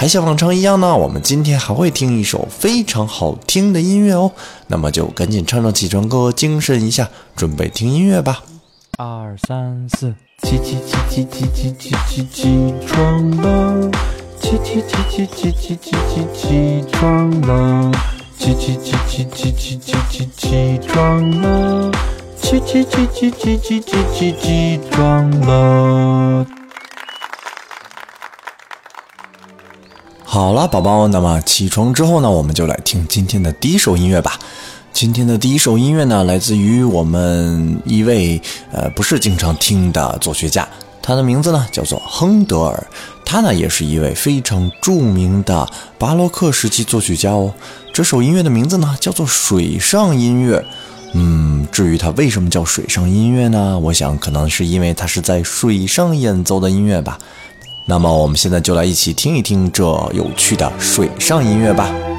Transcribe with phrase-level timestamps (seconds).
[0.00, 4.32] 还像往常一样呢，我们今天还会听一首非常好听的音乐哦。
[4.68, 8.42] 那么就赶紧唱唱起床歌，精神一下，准备听音乐吧。
[8.96, 13.90] 二三四，起起起起起起起起起床了，
[14.40, 17.92] 起起起起起起起起起床了，
[18.38, 21.92] 起起起起起起起起起床了。
[22.40, 26.46] 起起起起起起起起起床了。
[30.32, 34.38] 好了，宝宝，那么起床之后呢，我们就来听今天的第一首音乐吧。
[34.92, 40.68] 今天的第一首音乐呢，来自于我们一位呃不是经常听的作曲家，
[41.02, 42.86] 他的名字呢叫做亨德尔，
[43.24, 47.52] 他呢也是一位非常著名的巴洛克时期作曲家哦。
[47.92, 50.64] 这首音乐的名字呢叫做水上音乐。
[51.12, 53.76] 嗯，至于它为什么叫水上音乐呢？
[53.80, 57.18] 我想可能是因为它是在水上演奏的音乐吧。
[57.84, 62.09] 那么我们现在就来一起听一听这有趣的水上音乐吧。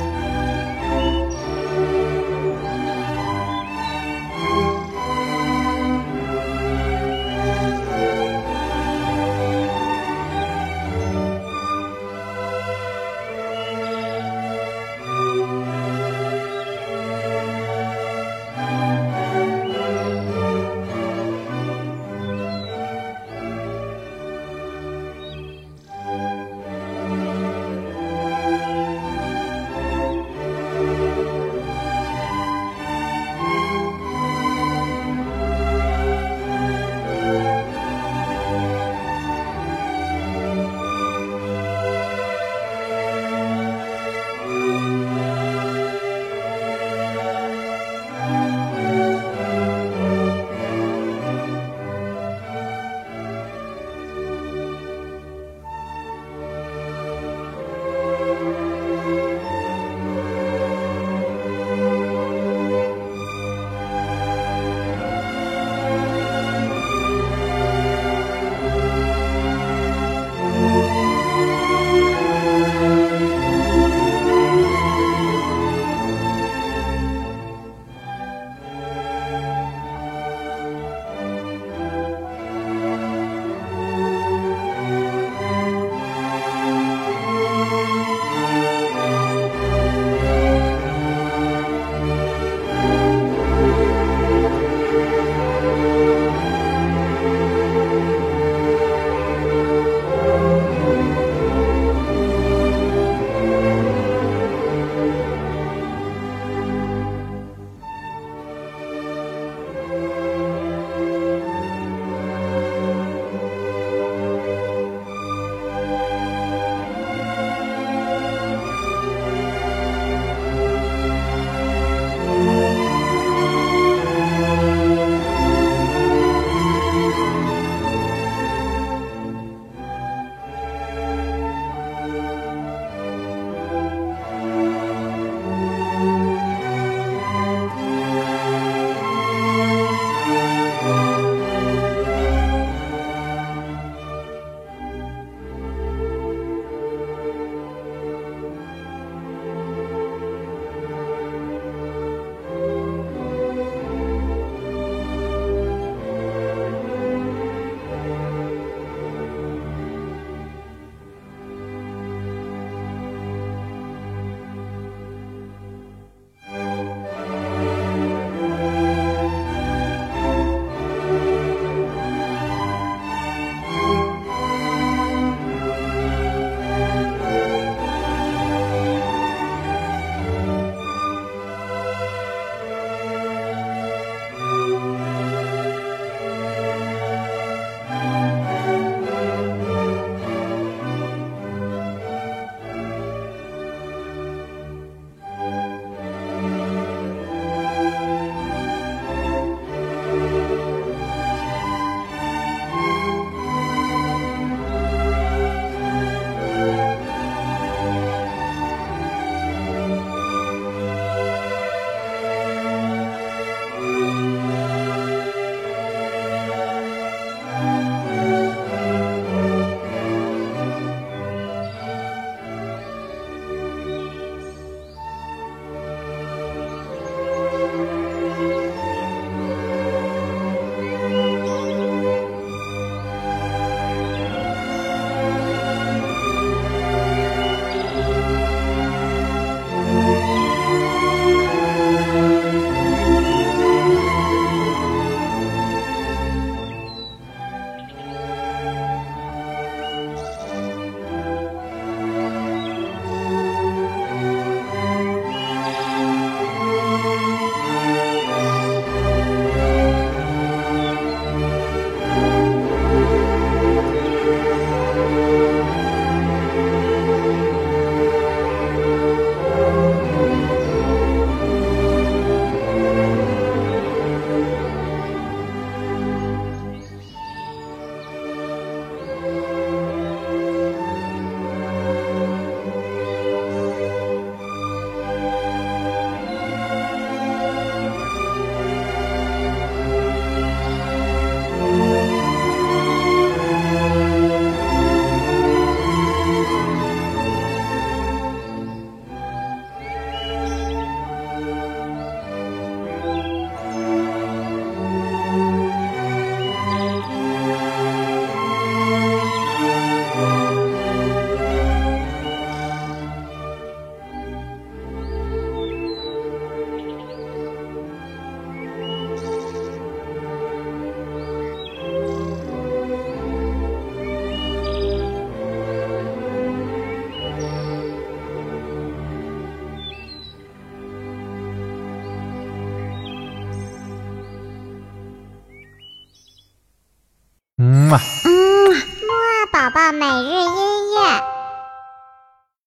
[339.92, 340.41] 每日